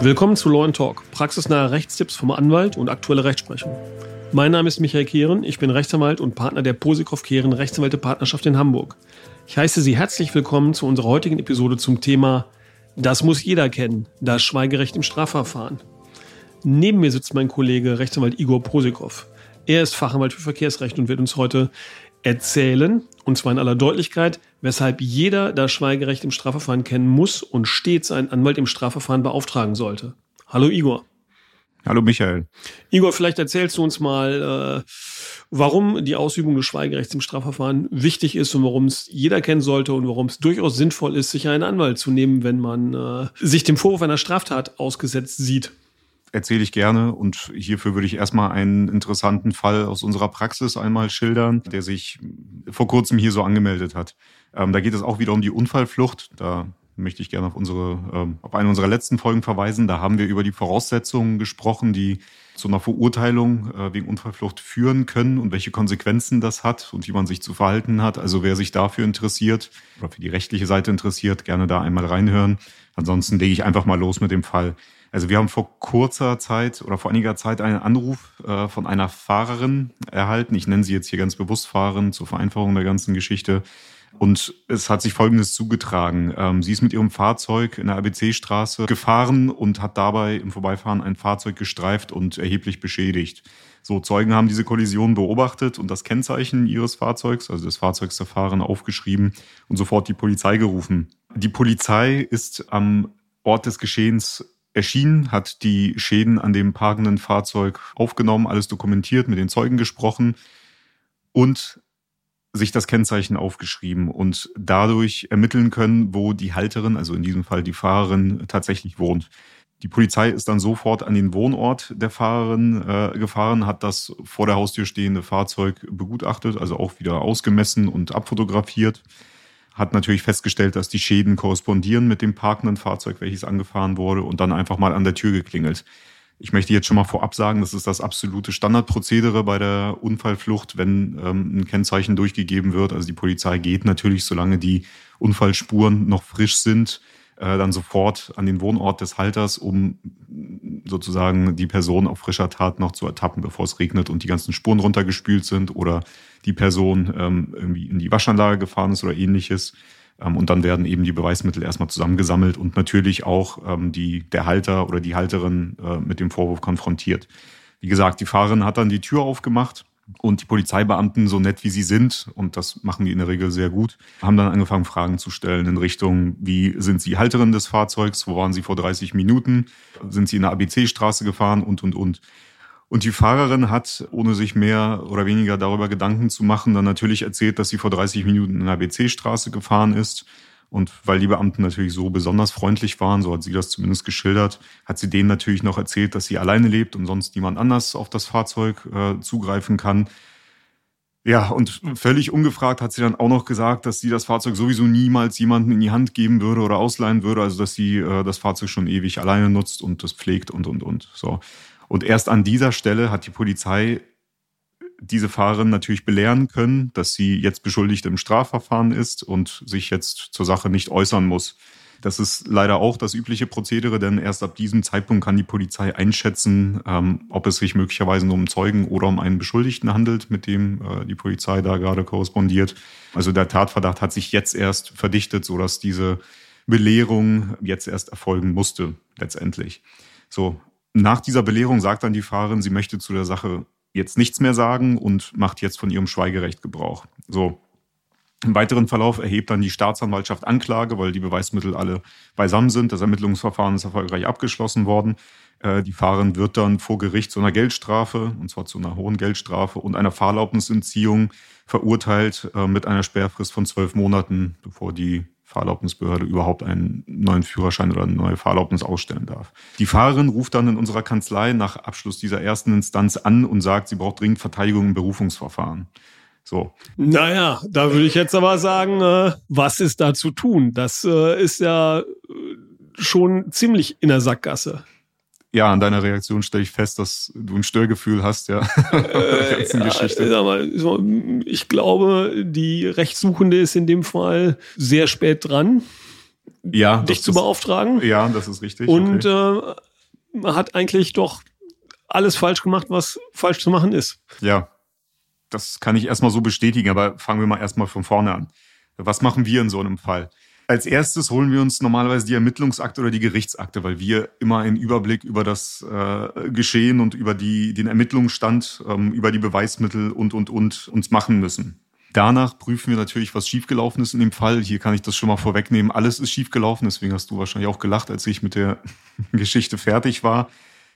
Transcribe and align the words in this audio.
Willkommen 0.00 0.36
zu 0.36 0.48
Law 0.48 0.70
Talk, 0.70 1.02
praxisnahe 1.10 1.72
Rechtstipps 1.72 2.14
vom 2.14 2.30
Anwalt 2.30 2.76
und 2.76 2.88
aktuelle 2.88 3.24
Rechtsprechung. 3.24 3.76
Mein 4.30 4.52
Name 4.52 4.68
ist 4.68 4.78
Michael 4.78 5.04
Kehren, 5.04 5.42
ich 5.42 5.58
bin 5.58 5.70
Rechtsanwalt 5.70 6.20
und 6.20 6.34
Partner 6.34 6.62
der 6.62 6.72
Posikow 6.72 7.20
Kehren 7.22 7.52
Rechtsanwälte 7.52 7.98
Partnerschaft 7.98 8.46
in 8.46 8.56
Hamburg. 8.56 8.96
Ich 9.48 9.58
heiße 9.58 9.82
Sie 9.82 9.96
herzlich 9.96 10.34
willkommen 10.34 10.72
zu 10.72 10.86
unserer 10.86 11.08
heutigen 11.08 11.38
Episode 11.38 11.78
zum 11.78 12.00
Thema 12.00 12.46
Das 12.94 13.24
muss 13.24 13.42
jeder 13.42 13.68
kennen, 13.70 14.06
das 14.20 14.42
Schweigerecht 14.42 14.94
im 14.94 15.02
Strafverfahren. 15.02 15.80
Neben 16.62 17.00
mir 17.00 17.10
sitzt 17.10 17.34
mein 17.34 17.48
Kollege 17.48 17.98
Rechtsanwalt 17.98 18.38
Igor 18.38 18.62
Posikow. 18.62 19.26
Er 19.66 19.82
ist 19.82 19.96
Fachanwalt 19.96 20.32
für 20.32 20.40
Verkehrsrecht 20.40 20.98
und 20.98 21.08
wird 21.08 21.20
uns 21.20 21.36
heute 21.36 21.70
erzählen, 22.22 23.02
und 23.24 23.38
zwar 23.38 23.52
in 23.52 23.58
aller 23.58 23.74
Deutlichkeit, 23.74 24.40
weshalb 24.60 25.00
jeder 25.00 25.52
das 25.52 25.72
Schweigerecht 25.72 26.24
im 26.24 26.30
Strafverfahren 26.30 26.84
kennen 26.84 27.08
muss 27.08 27.42
und 27.42 27.66
stets 27.66 28.10
einen 28.10 28.30
Anwalt 28.30 28.58
im 28.58 28.66
Strafverfahren 28.66 29.22
beauftragen 29.22 29.74
sollte. 29.74 30.14
Hallo 30.46 30.68
Igor. 30.68 31.04
Hallo 31.86 32.02
Michael. 32.02 32.46
Igor, 32.90 33.12
vielleicht 33.12 33.38
erzählst 33.38 33.78
du 33.78 33.84
uns 33.84 34.00
mal, 34.00 34.84
äh, 34.84 34.90
warum 35.50 36.04
die 36.04 36.16
Ausübung 36.16 36.56
des 36.56 36.66
Schweigerechts 36.66 37.14
im 37.14 37.20
Strafverfahren 37.20 37.88
wichtig 37.90 38.36
ist 38.36 38.54
und 38.54 38.64
warum 38.64 38.86
es 38.86 39.08
jeder 39.10 39.40
kennen 39.40 39.60
sollte 39.60 39.92
und 39.94 40.06
warum 40.06 40.26
es 40.26 40.38
durchaus 40.38 40.76
sinnvoll 40.76 41.16
ist, 41.16 41.30
sich 41.30 41.48
einen 41.48 41.62
Anwalt 41.62 41.98
zu 41.98 42.10
nehmen, 42.10 42.42
wenn 42.42 42.58
man 42.58 42.94
äh, 42.94 43.28
sich 43.36 43.64
dem 43.64 43.76
Vorwurf 43.76 44.02
einer 44.02 44.18
Straftat 44.18 44.78
ausgesetzt 44.78 45.38
sieht 45.38 45.72
erzähle 46.32 46.62
ich 46.62 46.72
gerne 46.72 47.14
und 47.14 47.52
hierfür 47.54 47.94
würde 47.94 48.06
ich 48.06 48.14
erstmal 48.14 48.52
einen 48.52 48.88
interessanten 48.88 49.52
Fall 49.52 49.84
aus 49.84 50.02
unserer 50.02 50.28
Praxis 50.28 50.76
einmal 50.76 51.10
schildern, 51.10 51.62
der 51.64 51.82
sich 51.82 52.18
vor 52.70 52.86
kurzem 52.86 53.18
hier 53.18 53.32
so 53.32 53.42
angemeldet 53.42 53.94
hat. 53.94 54.16
Ähm, 54.54 54.72
da 54.72 54.80
geht 54.80 54.94
es 54.94 55.02
auch 55.02 55.18
wieder 55.18 55.32
um 55.32 55.42
die 55.42 55.50
Unfallflucht. 55.50 56.30
Da 56.36 56.66
möchte 56.98 57.22
ich 57.22 57.30
gerne 57.30 57.46
auf 57.46 57.56
unsere, 57.56 57.98
ähm, 58.12 58.38
auf 58.42 58.54
eine 58.54 58.68
unserer 58.68 58.88
letzten 58.88 59.18
Folgen 59.18 59.42
verweisen. 59.42 59.86
Da 59.86 60.00
haben 60.00 60.18
wir 60.18 60.26
über 60.26 60.42
die 60.42 60.52
Voraussetzungen 60.52 61.38
gesprochen, 61.38 61.92
die 61.92 62.18
zu 62.56 62.68
einer 62.68 62.80
Verurteilung 62.80 63.72
äh, 63.72 63.94
wegen 63.94 64.08
Unfallflucht 64.08 64.58
führen 64.58 65.06
können 65.06 65.38
und 65.38 65.52
welche 65.52 65.70
Konsequenzen 65.70 66.40
das 66.40 66.64
hat 66.64 66.92
und 66.92 67.06
wie 67.06 67.12
man 67.12 67.26
sich 67.26 67.40
zu 67.40 67.54
verhalten 67.54 68.02
hat. 68.02 68.18
Also 68.18 68.42
wer 68.42 68.56
sich 68.56 68.72
dafür 68.72 69.04
interessiert 69.04 69.70
oder 70.00 70.10
für 70.10 70.20
die 70.20 70.28
rechtliche 70.28 70.66
Seite 70.66 70.90
interessiert, 70.90 71.44
gerne 71.44 71.66
da 71.68 71.80
einmal 71.80 72.04
reinhören. 72.04 72.58
Ansonsten 72.96 73.38
lege 73.38 73.52
ich 73.52 73.64
einfach 73.64 73.86
mal 73.86 73.98
los 73.98 74.20
mit 74.20 74.32
dem 74.32 74.42
Fall. 74.42 74.74
Also 75.10 75.28
wir 75.28 75.38
haben 75.38 75.48
vor 75.48 75.78
kurzer 75.78 76.38
Zeit 76.38 76.82
oder 76.82 76.98
vor 76.98 77.10
einiger 77.10 77.36
Zeit 77.36 77.60
einen 77.60 77.78
Anruf 77.78 78.42
äh, 78.46 78.68
von 78.68 78.86
einer 78.86 79.08
Fahrerin 79.08 79.90
erhalten. 80.10 80.54
Ich 80.54 80.66
nenne 80.66 80.84
sie 80.84 80.92
jetzt 80.92 81.08
hier 81.08 81.18
ganz 81.18 81.36
bewusst 81.36 81.66
Fahrerin 81.66 82.12
zur 82.12 82.26
Vereinfachung 82.26 82.74
der 82.74 82.84
ganzen 82.84 83.14
Geschichte. 83.14 83.62
Und 84.18 84.54
es 84.68 84.88
hat 84.88 85.02
sich 85.02 85.12
Folgendes 85.12 85.52
zugetragen. 85.52 86.34
Ähm, 86.36 86.62
sie 86.62 86.72
ist 86.72 86.82
mit 86.82 86.92
ihrem 86.92 87.10
Fahrzeug 87.10 87.78
in 87.78 87.88
der 87.88 87.96
ABC-Straße 87.96 88.86
gefahren 88.86 89.50
und 89.50 89.82
hat 89.82 89.98
dabei 89.98 90.36
im 90.36 90.50
Vorbeifahren 90.50 91.02
ein 91.02 91.16
Fahrzeug 91.16 91.56
gestreift 91.56 92.10
und 92.12 92.38
erheblich 92.38 92.80
beschädigt. 92.80 93.42
So, 93.82 94.00
Zeugen 94.00 94.34
haben 94.34 94.48
diese 94.48 94.64
Kollision 94.64 95.14
beobachtet 95.14 95.78
und 95.78 95.90
das 95.90 96.04
Kennzeichen 96.04 96.66
ihres 96.66 96.96
Fahrzeugs, 96.96 97.50
also 97.50 97.64
des 97.64 97.76
Fahrzeugs 97.76 98.16
der 98.16 98.26
Fahrerin, 98.26 98.60
aufgeschrieben 98.60 99.34
und 99.68 99.76
sofort 99.76 100.08
die 100.08 100.14
Polizei 100.14 100.56
gerufen. 100.56 101.08
Die 101.34 101.48
Polizei 101.48 102.16
ist 102.18 102.72
am 102.72 103.12
Ort 103.44 103.66
des 103.66 103.78
Geschehens 103.78 104.57
erschienen, 104.74 105.32
hat 105.32 105.62
die 105.62 105.94
Schäden 105.96 106.38
an 106.38 106.52
dem 106.52 106.72
parkenden 106.72 107.18
Fahrzeug 107.18 107.80
aufgenommen, 107.94 108.46
alles 108.46 108.68
dokumentiert, 108.68 109.28
mit 109.28 109.38
den 109.38 109.48
Zeugen 109.48 109.76
gesprochen 109.76 110.36
und 111.32 111.80
sich 112.52 112.72
das 112.72 112.86
Kennzeichen 112.86 113.36
aufgeschrieben 113.36 114.08
und 114.10 114.50
dadurch 114.58 115.28
ermitteln 115.30 115.70
können, 115.70 116.14
wo 116.14 116.32
die 116.32 116.54
Halterin, 116.54 116.96
also 116.96 117.14
in 117.14 117.22
diesem 117.22 117.44
Fall 117.44 117.62
die 117.62 117.72
Fahrerin, 117.72 118.44
tatsächlich 118.48 118.98
wohnt. 118.98 119.28
Die 119.82 119.88
Polizei 119.88 120.30
ist 120.30 120.48
dann 120.48 120.58
sofort 120.58 121.04
an 121.04 121.14
den 121.14 121.34
Wohnort 121.34 121.94
der 121.96 122.10
Fahrerin 122.10 122.82
äh, 122.82 123.18
gefahren, 123.18 123.64
hat 123.64 123.84
das 123.84 124.12
vor 124.24 124.46
der 124.46 124.56
Haustür 124.56 124.86
stehende 124.86 125.22
Fahrzeug 125.22 125.86
begutachtet, 125.90 126.56
also 126.56 126.78
auch 126.78 126.98
wieder 126.98 127.20
ausgemessen 127.20 127.86
und 127.86 128.14
abfotografiert 128.14 129.02
hat 129.78 129.92
natürlich 129.92 130.22
festgestellt, 130.22 130.76
dass 130.76 130.88
die 130.88 130.98
Schäden 130.98 131.36
korrespondieren 131.36 132.08
mit 132.08 132.20
dem 132.20 132.34
parkenden 132.34 132.76
Fahrzeug, 132.76 133.20
welches 133.20 133.44
angefahren 133.44 133.96
wurde 133.96 134.22
und 134.22 134.40
dann 134.40 134.52
einfach 134.52 134.78
mal 134.78 134.92
an 134.92 135.04
der 135.04 135.14
Tür 135.14 135.32
geklingelt. 135.32 135.84
Ich 136.40 136.52
möchte 136.52 136.72
jetzt 136.72 136.86
schon 136.86 136.94
mal 136.94 137.04
vorab 137.04 137.34
sagen, 137.34 137.60
das 137.60 137.74
ist 137.74 137.86
das 137.86 138.00
absolute 138.00 138.52
Standardprozedere 138.52 139.42
bei 139.42 139.58
der 139.58 139.98
Unfallflucht, 140.00 140.76
wenn 140.76 141.18
ähm, 141.24 141.58
ein 141.58 141.64
Kennzeichen 141.66 142.14
durchgegeben 142.14 142.72
wird. 142.72 142.92
Also 142.92 143.06
die 143.06 143.12
Polizei 143.12 143.58
geht 143.58 143.84
natürlich, 143.84 144.24
solange 144.24 144.58
die 144.58 144.84
Unfallspuren 145.18 146.08
noch 146.08 146.22
frisch 146.22 146.56
sind, 146.56 147.00
äh, 147.40 147.58
dann 147.58 147.72
sofort 147.72 148.32
an 148.36 148.46
den 148.46 148.60
Wohnort 148.60 149.00
des 149.00 149.18
Halters, 149.18 149.58
um 149.58 149.98
sozusagen 150.84 151.56
die 151.56 151.66
Person 151.66 152.06
auf 152.06 152.18
frischer 152.18 152.50
Tat 152.50 152.80
noch 152.80 152.92
zu 152.92 153.06
ertappen, 153.06 153.42
bevor 153.42 153.64
es 153.64 153.78
regnet 153.78 154.10
und 154.10 154.22
die 154.22 154.26
ganzen 154.26 154.52
Spuren 154.52 154.80
runtergespült 154.80 155.44
sind 155.44 155.74
oder 155.74 156.02
die 156.44 156.52
Person 156.52 157.12
ähm, 157.16 157.54
irgendwie 157.54 157.86
in 157.86 157.98
die 157.98 158.10
Waschanlage 158.10 158.58
gefahren 158.58 158.92
ist 158.92 159.04
oder 159.04 159.14
ähnliches. 159.14 159.74
Ähm, 160.20 160.36
und 160.36 160.50
dann 160.50 160.62
werden 160.62 160.84
eben 160.84 161.04
die 161.04 161.12
Beweismittel 161.12 161.62
erstmal 161.62 161.88
zusammengesammelt 161.88 162.56
und 162.56 162.76
natürlich 162.76 163.24
auch 163.24 163.58
ähm, 163.66 163.92
die, 163.92 164.28
der 164.30 164.46
Halter 164.46 164.88
oder 164.88 165.00
die 165.00 165.14
Halterin 165.14 165.76
äh, 165.82 165.98
mit 165.98 166.20
dem 166.20 166.30
Vorwurf 166.30 166.60
konfrontiert. 166.60 167.28
Wie 167.80 167.88
gesagt, 167.88 168.20
die 168.20 168.26
Fahrerin 168.26 168.64
hat 168.64 168.78
dann 168.78 168.88
die 168.88 169.00
Tür 169.00 169.22
aufgemacht 169.22 169.84
und 170.20 170.40
die 170.40 170.46
Polizeibeamten, 170.46 171.28
so 171.28 171.38
nett 171.38 171.64
wie 171.64 171.70
sie 171.70 171.82
sind, 171.82 172.30
und 172.34 172.56
das 172.56 172.82
machen 172.82 173.04
die 173.04 173.12
in 173.12 173.18
der 173.18 173.28
Regel 173.28 173.50
sehr 173.50 173.70
gut, 173.70 173.98
haben 174.22 174.36
dann 174.36 174.52
angefangen, 174.52 174.84
Fragen 174.84 175.18
zu 175.18 175.30
stellen 175.30 175.66
in 175.66 175.76
Richtung, 175.76 176.36
wie 176.40 176.74
sind 176.78 177.02
Sie 177.02 177.18
Halterin 177.18 177.52
des 177.52 177.66
Fahrzeugs? 177.66 178.26
Wo 178.26 178.36
waren 178.36 178.52
Sie 178.52 178.62
vor 178.62 178.76
30 178.76 179.14
Minuten? 179.14 179.66
Sind 180.08 180.28
Sie 180.28 180.36
in 180.36 180.42
der 180.42 180.52
ABC-Straße 180.52 181.24
gefahren? 181.24 181.62
Und, 181.62 181.82
und, 181.82 181.94
und. 181.94 182.20
Und 182.88 183.04
die 183.04 183.12
Fahrerin 183.12 183.68
hat, 183.68 184.08
ohne 184.12 184.34
sich 184.34 184.54
mehr 184.54 185.04
oder 185.06 185.26
weniger 185.26 185.58
darüber 185.58 185.88
Gedanken 185.88 186.30
zu 186.30 186.42
machen, 186.42 186.72
dann 186.72 186.86
natürlich 186.86 187.20
erzählt, 187.20 187.58
dass 187.58 187.68
sie 187.68 187.76
vor 187.76 187.90
30 187.90 188.24
Minuten 188.24 188.60
in 188.60 188.64
der 188.64 188.74
ABC-Straße 188.74 189.50
gefahren 189.50 189.92
ist 189.92 190.24
und 190.70 190.92
weil 191.04 191.18
die 191.18 191.26
Beamten 191.26 191.62
natürlich 191.62 191.92
so 191.92 192.10
besonders 192.10 192.50
freundlich 192.50 193.00
waren, 193.00 193.22
so 193.22 193.32
hat 193.32 193.42
sie 193.42 193.52
das 193.52 193.70
zumindest 193.70 194.04
geschildert, 194.04 194.60
hat 194.84 194.98
sie 194.98 195.08
denen 195.08 195.28
natürlich 195.28 195.62
noch 195.62 195.78
erzählt, 195.78 196.14
dass 196.14 196.26
sie 196.26 196.38
alleine 196.38 196.68
lebt 196.68 196.94
und 196.94 197.06
sonst 197.06 197.34
niemand 197.34 197.58
anders 197.58 197.94
auf 197.94 198.10
das 198.10 198.26
Fahrzeug 198.26 198.86
äh, 198.92 199.20
zugreifen 199.20 199.76
kann. 199.76 200.08
Ja, 201.24 201.48
und 201.48 201.82
völlig 201.94 202.32
ungefragt 202.32 202.80
hat 202.80 202.92
sie 202.92 203.02
dann 203.02 203.14
auch 203.14 203.28
noch 203.28 203.44
gesagt, 203.44 203.86
dass 203.86 204.00
sie 204.00 204.08
das 204.08 204.24
Fahrzeug 204.24 204.56
sowieso 204.56 204.84
niemals 204.84 205.38
jemanden 205.38 205.72
in 205.72 205.80
die 205.80 205.90
Hand 205.90 206.14
geben 206.14 206.40
würde 206.40 206.60
oder 206.62 206.76
ausleihen 206.76 207.22
würde, 207.22 207.42
also 207.42 207.58
dass 207.58 207.74
sie 207.74 207.98
äh, 207.98 208.22
das 208.22 208.38
Fahrzeug 208.38 208.68
schon 208.68 208.86
ewig 208.86 209.18
alleine 209.18 209.50
nutzt 209.50 209.82
und 209.82 210.02
das 210.02 210.12
pflegt 210.12 210.50
und 210.50 210.66
und 210.66 210.82
und 210.82 211.08
so. 211.14 211.40
Und 211.88 212.04
erst 212.04 212.28
an 212.28 212.44
dieser 212.44 212.72
Stelle 212.72 213.10
hat 213.10 213.26
die 213.26 213.30
Polizei 213.30 214.00
diese 215.00 215.28
Fahrerin 215.28 215.70
natürlich 215.70 216.04
belehren 216.04 216.48
können, 216.48 216.90
dass 216.94 217.14
sie 217.14 217.36
jetzt 217.36 217.62
beschuldigt 217.62 218.06
im 218.06 218.16
Strafverfahren 218.16 218.92
ist 218.92 219.22
und 219.22 219.62
sich 219.66 219.90
jetzt 219.90 220.30
zur 220.32 220.46
Sache 220.46 220.70
nicht 220.70 220.90
äußern 220.90 221.26
muss. 221.26 221.56
Das 222.00 222.20
ist 222.20 222.46
leider 222.46 222.76
auch 222.76 222.96
das 222.96 223.14
übliche 223.14 223.46
Prozedere, 223.46 223.98
denn 223.98 224.18
erst 224.18 224.42
ab 224.44 224.54
diesem 224.54 224.84
Zeitpunkt 224.84 225.24
kann 225.24 225.36
die 225.36 225.42
Polizei 225.42 225.94
einschätzen, 225.94 226.80
ähm, 226.86 227.22
ob 227.28 227.46
es 227.46 227.56
sich 227.56 227.74
möglicherweise 227.74 228.24
nur 228.24 228.34
um 228.34 228.46
Zeugen 228.46 228.86
oder 228.86 229.08
um 229.08 229.18
einen 229.18 229.38
Beschuldigten 229.38 229.92
handelt, 229.92 230.30
mit 230.30 230.46
dem 230.46 230.80
äh, 230.80 231.04
die 231.06 231.16
Polizei 231.16 231.60
da 231.60 231.76
gerade 231.76 232.04
korrespondiert. 232.04 232.76
Also 233.14 233.32
der 233.32 233.48
Tatverdacht 233.48 234.00
hat 234.00 234.12
sich 234.12 234.30
jetzt 234.30 234.54
erst 234.54 234.90
verdichtet, 234.90 235.44
sodass 235.44 235.80
diese 235.80 236.20
Belehrung 236.66 237.56
jetzt 237.60 237.88
erst 237.88 238.10
erfolgen 238.10 238.52
musste, 238.52 238.94
letztendlich. 239.18 239.82
So, 240.28 240.60
nach 240.92 241.20
dieser 241.20 241.42
Belehrung 241.42 241.80
sagt 241.80 242.02
dann 242.02 242.12
die 242.12 242.22
Fahrerin, 242.22 242.62
sie 242.62 242.70
möchte 242.70 242.98
zu 242.98 243.12
der 243.12 243.24
Sache 243.24 243.66
jetzt 243.92 244.18
nichts 244.18 244.40
mehr 244.40 244.54
sagen 244.54 244.98
und 244.98 245.36
macht 245.36 245.60
jetzt 245.60 245.78
von 245.78 245.90
ihrem 245.90 246.06
Schweigerecht 246.06 246.62
Gebrauch. 246.62 247.06
So. 247.26 247.60
Im 248.44 248.54
weiteren 248.54 248.86
Verlauf 248.86 249.18
erhebt 249.18 249.50
dann 249.50 249.60
die 249.60 249.70
Staatsanwaltschaft 249.70 250.46
Anklage, 250.46 250.96
weil 250.96 251.10
die 251.10 251.18
Beweismittel 251.18 251.74
alle 251.74 252.02
beisammen 252.36 252.70
sind. 252.70 252.92
Das 252.92 253.00
Ermittlungsverfahren 253.00 253.74
ist 253.74 253.82
erfolgreich 253.82 254.28
abgeschlossen 254.28 254.86
worden. 254.86 255.16
Äh, 255.58 255.82
die 255.82 255.92
Fahrerin 255.92 256.36
wird 256.36 256.56
dann 256.56 256.78
vor 256.78 256.98
Gericht 256.98 257.32
zu 257.32 257.40
einer 257.40 257.50
Geldstrafe, 257.50 258.36
und 258.40 258.48
zwar 258.48 258.64
zu 258.64 258.78
einer 258.78 258.94
hohen 258.94 259.16
Geldstrafe 259.16 259.80
und 259.80 259.96
einer 259.96 260.12
Fahrerlaubnisentziehung 260.12 261.32
verurteilt 261.66 262.48
äh, 262.54 262.68
mit 262.68 262.86
einer 262.86 263.02
Sperrfrist 263.02 263.52
von 263.52 263.66
zwölf 263.66 263.96
Monaten, 263.96 264.56
bevor 264.62 264.92
die 264.92 265.26
Fahrerlaubnisbehörde 265.48 266.26
überhaupt 266.26 266.62
einen 266.62 267.04
neuen 267.06 267.42
Führerschein 267.42 267.90
oder 267.90 268.02
eine 268.02 268.12
neue 268.12 268.36
Fahrerlaubnis 268.36 268.82
ausstellen 268.82 269.24
darf. 269.24 269.50
Die 269.78 269.86
Fahrerin 269.86 270.28
ruft 270.28 270.54
dann 270.54 270.68
in 270.68 270.76
unserer 270.76 271.00
Kanzlei 271.00 271.54
nach 271.54 271.76
Abschluss 271.76 272.18
dieser 272.18 272.42
ersten 272.42 272.74
Instanz 272.74 273.16
an 273.16 273.46
und 273.46 273.62
sagt, 273.62 273.88
sie 273.88 273.96
braucht 273.96 274.20
dringend 274.20 274.40
Verteidigung 274.40 274.88
im 274.88 274.94
Berufungsverfahren. 274.94 275.86
So. 276.44 276.74
Naja, 276.98 277.62
da 277.66 277.92
würde 277.92 278.04
ich 278.04 278.14
jetzt 278.14 278.34
aber 278.34 278.58
sagen, 278.58 279.00
äh, 279.00 279.32
was 279.48 279.80
ist 279.80 280.02
da 280.02 280.12
zu 280.12 280.32
tun? 280.32 280.74
Das 280.74 281.02
äh, 281.04 281.42
ist 281.42 281.60
ja 281.60 282.00
äh, 282.00 282.04
schon 282.98 283.50
ziemlich 283.50 283.96
in 284.00 284.10
der 284.10 284.20
Sackgasse. 284.20 284.84
Ja, 285.54 285.72
an 285.72 285.80
deiner 285.80 286.02
Reaktion 286.02 286.42
stelle 286.42 286.62
ich 286.62 286.70
fest, 286.70 286.98
dass 286.98 287.32
du 287.34 287.56
ein 287.56 287.62
Störgefühl 287.62 288.22
hast, 288.22 288.48
ja. 288.48 288.60
Äh, 288.92 289.66
ja 289.66 289.84
Geschichte. 289.84 290.28
Sag 290.28 290.44
mal, 290.44 291.42
ich 291.46 291.68
glaube, 291.68 292.44
die 292.44 292.86
Rechtssuchende 292.86 293.58
ist 293.58 293.74
in 293.74 293.86
dem 293.86 294.02
Fall 294.02 294.58
sehr 294.76 295.06
spät 295.06 295.48
dran, 295.48 295.82
ja, 296.62 296.98
dich 297.02 297.22
zu 297.22 297.32
beauftragen. 297.32 298.02
Ja, 298.02 298.28
das 298.28 298.46
ist 298.46 298.60
richtig. 298.60 298.88
Und 298.88 299.24
okay. 299.24 299.74
äh, 300.34 300.52
hat 300.52 300.74
eigentlich 300.74 301.14
doch 301.14 301.42
alles 302.08 302.36
falsch 302.36 302.62
gemacht, 302.62 302.86
was 302.90 303.18
falsch 303.32 303.60
zu 303.60 303.70
machen 303.70 303.92
ist. 303.92 304.20
Ja, 304.40 304.68
das 305.50 305.80
kann 305.80 305.96
ich 305.96 306.06
erstmal 306.06 306.30
so 306.30 306.42
bestätigen, 306.42 306.90
aber 306.90 307.18
fangen 307.18 307.40
wir 307.40 307.46
mal 307.46 307.58
erstmal 307.58 307.86
von 307.86 308.04
vorne 308.04 308.34
an. 308.34 308.48
Was 308.96 309.22
machen 309.22 309.46
wir 309.46 309.60
in 309.60 309.70
so 309.70 309.80
einem 309.80 309.96
Fall? 309.96 310.30
Als 310.70 310.84
erstes 310.84 311.30
holen 311.30 311.50
wir 311.50 311.62
uns 311.62 311.80
normalerweise 311.80 312.26
die 312.26 312.34
Ermittlungsakte 312.34 313.00
oder 313.00 313.10
die 313.10 313.20
Gerichtsakte, 313.20 313.84
weil 313.84 313.98
wir 314.00 314.28
immer 314.38 314.58
einen 314.58 314.76
Überblick 314.76 315.24
über 315.24 315.42
das 315.42 315.82
äh, 315.90 316.50
Geschehen 316.50 317.00
und 317.00 317.14
über 317.14 317.32
die, 317.32 317.72
den 317.72 317.86
Ermittlungsstand, 317.86 318.84
ähm, 318.86 319.12
über 319.14 319.32
die 319.32 319.38
Beweismittel 319.38 320.12
und, 320.12 320.34
und, 320.34 320.50
und 320.50 320.88
uns 320.88 321.10
machen 321.10 321.40
müssen. 321.40 321.80
Danach 322.12 322.58
prüfen 322.58 322.90
wir 322.90 322.98
natürlich, 322.98 323.34
was 323.34 323.48
schiefgelaufen 323.48 324.02
ist 324.02 324.12
in 324.12 324.20
dem 324.20 324.30
Fall. 324.30 324.60
Hier 324.62 324.78
kann 324.78 324.92
ich 324.92 325.00
das 325.00 325.16
schon 325.16 325.28
mal 325.28 325.38
vorwegnehmen. 325.38 325.90
Alles 325.90 326.20
ist 326.20 326.32
schiefgelaufen, 326.32 326.86
deswegen 326.86 327.14
hast 327.14 327.30
du 327.30 327.38
wahrscheinlich 327.38 327.68
auch 327.68 327.78
gelacht, 327.78 328.10
als 328.10 328.26
ich 328.26 328.42
mit 328.42 328.54
der 328.54 328.78
Geschichte 329.32 329.78
fertig 329.78 330.22
war. 330.22 330.50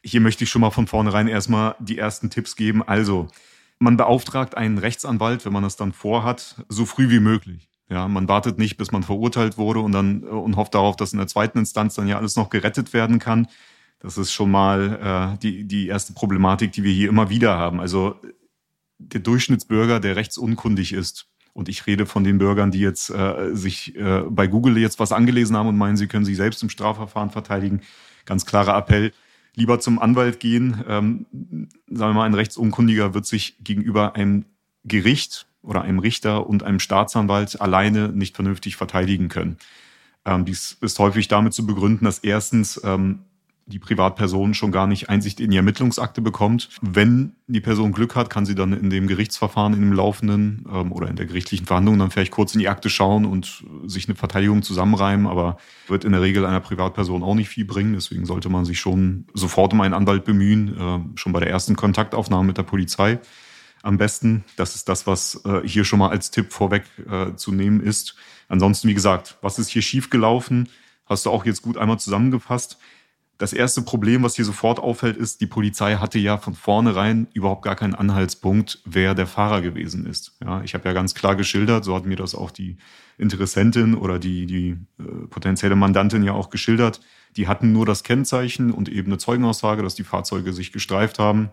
Hier 0.04 0.20
möchte 0.20 0.44
ich 0.44 0.50
schon 0.50 0.60
mal 0.60 0.70
von 0.70 0.86
vornherein 0.86 1.28
erstmal 1.28 1.76
die 1.78 1.96
ersten 1.96 2.28
Tipps 2.28 2.56
geben. 2.56 2.82
Also, 2.82 3.28
man 3.78 3.96
beauftragt 3.96 4.54
einen 4.54 4.76
Rechtsanwalt, 4.76 5.46
wenn 5.46 5.52
man 5.54 5.62
das 5.62 5.76
dann 5.76 5.94
vorhat, 5.94 6.62
so 6.68 6.84
früh 6.84 7.08
wie 7.08 7.20
möglich. 7.20 7.71
Ja, 7.92 8.08
man 8.08 8.26
wartet 8.26 8.58
nicht, 8.58 8.78
bis 8.78 8.90
man 8.90 9.02
verurteilt 9.02 9.58
wurde 9.58 9.80
und 9.80 9.92
dann 9.92 10.22
und 10.22 10.56
hofft 10.56 10.74
darauf, 10.74 10.96
dass 10.96 11.12
in 11.12 11.18
der 11.18 11.28
zweiten 11.28 11.58
Instanz 11.58 11.94
dann 11.94 12.08
ja 12.08 12.16
alles 12.16 12.36
noch 12.36 12.48
gerettet 12.48 12.94
werden 12.94 13.18
kann. 13.18 13.48
Das 14.00 14.16
ist 14.16 14.32
schon 14.32 14.50
mal 14.50 15.34
äh, 15.34 15.38
die, 15.42 15.64
die 15.64 15.88
erste 15.88 16.14
Problematik, 16.14 16.72
die 16.72 16.84
wir 16.84 16.92
hier 16.92 17.10
immer 17.10 17.28
wieder 17.28 17.58
haben. 17.58 17.80
Also 17.80 18.16
der 18.96 19.20
Durchschnittsbürger, 19.20 20.00
der 20.00 20.16
rechtsunkundig 20.16 20.94
ist, 20.94 21.26
und 21.52 21.68
ich 21.68 21.86
rede 21.86 22.06
von 22.06 22.24
den 22.24 22.38
Bürgern, 22.38 22.70
die 22.70 22.80
jetzt 22.80 23.10
äh, 23.10 23.54
sich 23.54 23.94
äh, 23.94 24.22
bei 24.26 24.46
Google 24.46 24.78
jetzt 24.78 24.98
was 24.98 25.12
angelesen 25.12 25.54
haben 25.54 25.68
und 25.68 25.76
meinen, 25.76 25.98
sie 25.98 26.06
können 26.06 26.24
sich 26.24 26.38
selbst 26.38 26.62
im 26.62 26.70
Strafverfahren 26.70 27.28
verteidigen. 27.28 27.82
Ganz 28.24 28.46
klarer 28.46 28.74
Appell, 28.74 29.12
lieber 29.54 29.78
zum 29.78 29.98
Anwalt 29.98 30.40
gehen. 30.40 30.82
Ähm, 30.88 31.26
sagen 31.88 32.12
wir 32.12 32.14
mal, 32.14 32.24
ein 32.24 32.32
Rechtsunkundiger 32.32 33.12
wird 33.12 33.26
sich 33.26 33.58
gegenüber 33.62 34.16
einem 34.16 34.46
Gericht 34.84 35.46
oder 35.62 35.82
einem 35.82 35.98
Richter 35.98 36.46
und 36.46 36.62
einem 36.62 36.80
Staatsanwalt 36.80 37.60
alleine 37.60 38.08
nicht 38.08 38.34
vernünftig 38.36 38.76
verteidigen 38.76 39.28
können. 39.28 39.56
Ähm, 40.24 40.44
dies 40.44 40.76
ist 40.80 40.98
häufig 40.98 41.28
damit 41.28 41.52
zu 41.52 41.66
begründen, 41.66 42.04
dass 42.04 42.18
erstens 42.18 42.80
ähm, 42.84 43.20
die 43.66 43.78
Privatperson 43.78 44.54
schon 44.54 44.72
gar 44.72 44.86
nicht 44.86 45.08
Einsicht 45.08 45.40
in 45.40 45.50
die 45.50 45.56
Ermittlungsakte 45.56 46.20
bekommt. 46.20 46.68
Wenn 46.80 47.32
die 47.46 47.60
Person 47.60 47.92
Glück 47.92 48.16
hat, 48.16 48.28
kann 48.28 48.44
sie 48.44 48.54
dann 48.54 48.72
in 48.72 48.90
dem 48.90 49.06
Gerichtsverfahren, 49.06 49.72
in 49.74 49.80
dem 49.80 49.92
laufenden 49.92 50.66
ähm, 50.70 50.92
oder 50.92 51.08
in 51.08 51.16
der 51.16 51.26
gerichtlichen 51.26 51.66
Verhandlung 51.66 51.98
dann 51.98 52.10
vielleicht 52.10 52.32
kurz 52.32 52.54
in 52.54 52.60
die 52.60 52.68
Akte 52.68 52.90
schauen 52.90 53.24
und 53.24 53.64
sich 53.86 54.08
eine 54.08 54.16
Verteidigung 54.16 54.62
zusammenreimen, 54.62 55.26
aber 55.26 55.58
wird 55.86 56.04
in 56.04 56.12
der 56.12 56.22
Regel 56.22 56.44
einer 56.44 56.60
Privatperson 56.60 57.22
auch 57.22 57.34
nicht 57.34 57.48
viel 57.48 57.64
bringen. 57.64 57.94
Deswegen 57.94 58.26
sollte 58.26 58.48
man 58.48 58.64
sich 58.64 58.80
schon 58.80 59.26
sofort 59.32 59.72
um 59.72 59.80
einen 59.80 59.94
Anwalt 59.94 60.24
bemühen, 60.24 60.76
äh, 60.76 61.18
schon 61.18 61.32
bei 61.32 61.40
der 61.40 61.50
ersten 61.50 61.76
Kontaktaufnahme 61.76 62.48
mit 62.48 62.58
der 62.58 62.64
Polizei 62.64 63.20
am 63.82 63.98
besten. 63.98 64.44
Das 64.56 64.74
ist 64.74 64.88
das, 64.88 65.06
was 65.06 65.44
äh, 65.44 65.60
hier 65.64 65.84
schon 65.84 65.98
mal 65.98 66.10
als 66.10 66.30
Tipp 66.30 66.52
vorweg 66.52 66.84
äh, 67.10 67.34
zu 67.36 67.52
nehmen 67.52 67.80
ist. 67.80 68.16
Ansonsten, 68.48 68.88
wie 68.88 68.94
gesagt, 68.94 69.36
was 69.42 69.58
ist 69.58 69.68
hier 69.68 69.82
schiefgelaufen? 69.82 70.68
Hast 71.06 71.26
du 71.26 71.30
auch 71.30 71.44
jetzt 71.44 71.62
gut 71.62 71.76
einmal 71.76 71.98
zusammengefasst. 71.98 72.78
Das 73.38 73.52
erste 73.52 73.82
Problem, 73.82 74.22
was 74.22 74.36
hier 74.36 74.44
sofort 74.44 74.78
auffällt, 74.78 75.16
ist, 75.16 75.40
die 75.40 75.46
Polizei 75.46 75.96
hatte 75.96 76.18
ja 76.18 76.38
von 76.38 76.54
vornherein 76.54 77.26
überhaupt 77.32 77.64
gar 77.64 77.74
keinen 77.74 77.96
Anhaltspunkt, 77.96 78.80
wer 78.84 79.16
der 79.16 79.26
Fahrer 79.26 79.62
gewesen 79.62 80.06
ist. 80.06 80.36
Ja, 80.40 80.62
ich 80.62 80.74
habe 80.74 80.88
ja 80.88 80.92
ganz 80.92 81.12
klar 81.14 81.34
geschildert, 81.34 81.84
so 81.84 81.96
hat 81.96 82.06
mir 82.06 82.14
das 82.14 82.36
auch 82.36 82.52
die 82.52 82.76
Interessentin 83.18 83.94
oder 83.94 84.20
die, 84.20 84.46
die 84.46 84.76
äh, 85.00 85.26
potenzielle 85.28 85.74
Mandantin 85.74 86.22
ja 86.22 86.34
auch 86.34 86.50
geschildert. 86.50 87.00
Die 87.36 87.48
hatten 87.48 87.72
nur 87.72 87.84
das 87.84 88.04
Kennzeichen 88.04 88.70
und 88.70 88.88
eben 88.88 89.08
eine 89.08 89.18
Zeugenaussage, 89.18 89.82
dass 89.82 89.96
die 89.96 90.04
Fahrzeuge 90.04 90.52
sich 90.52 90.70
gestreift 90.70 91.18
haben. 91.18 91.50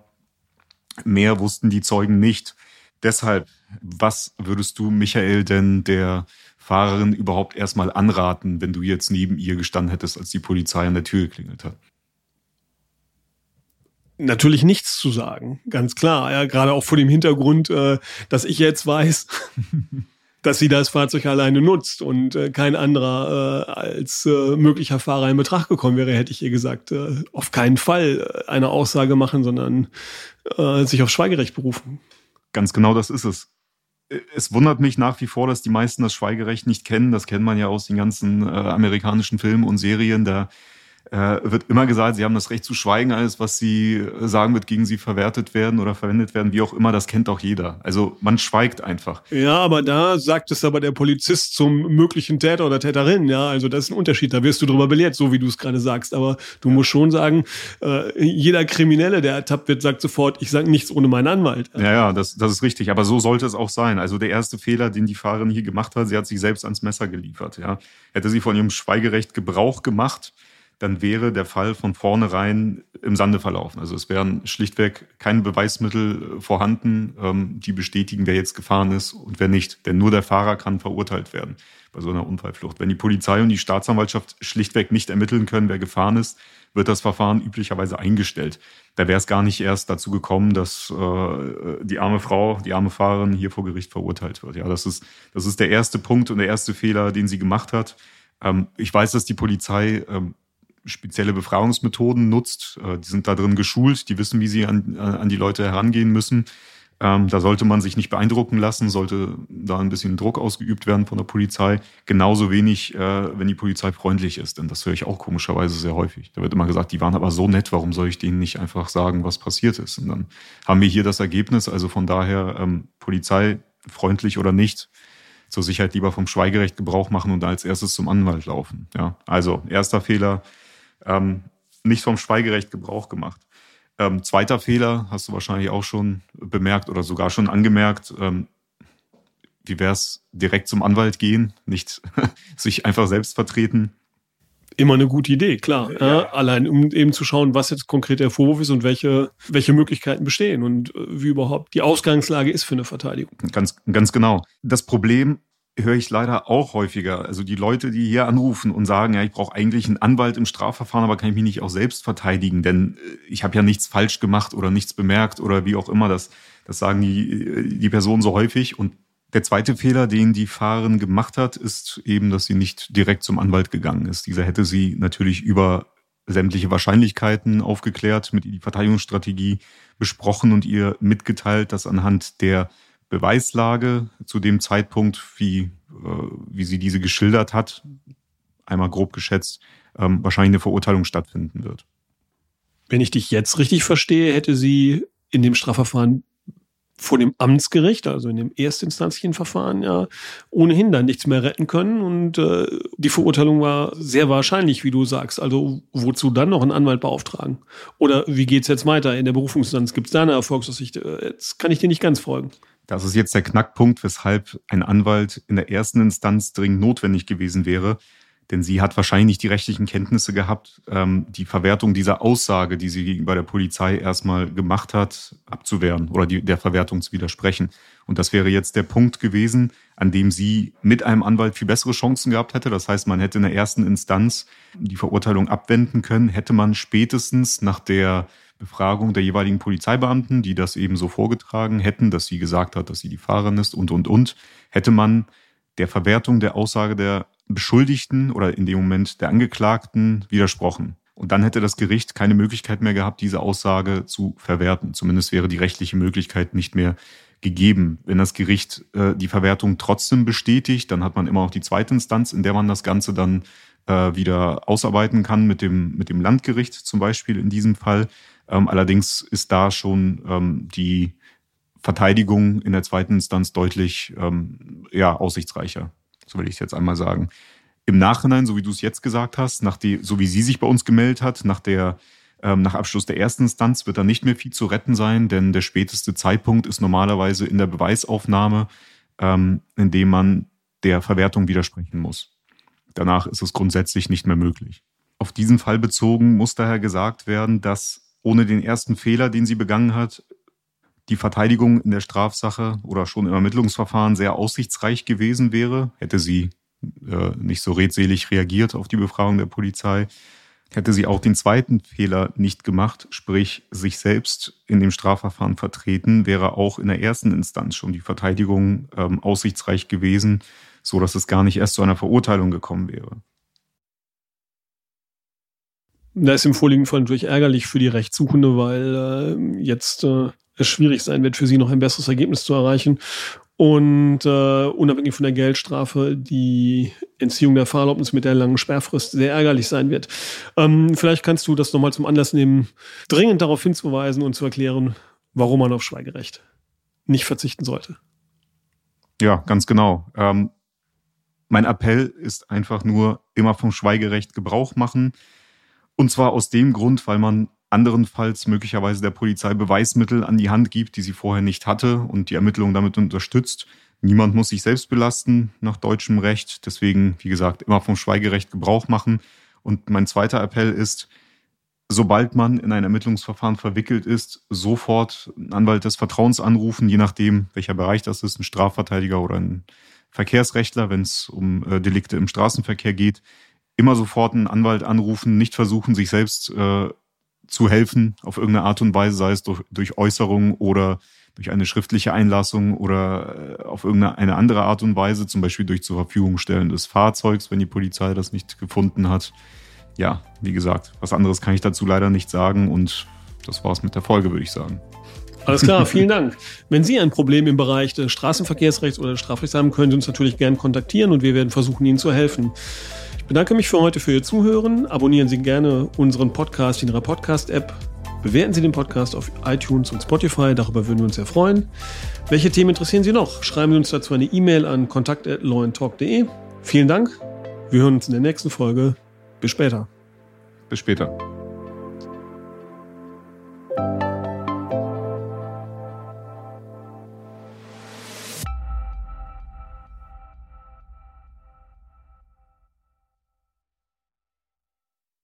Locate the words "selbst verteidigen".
161.69-162.63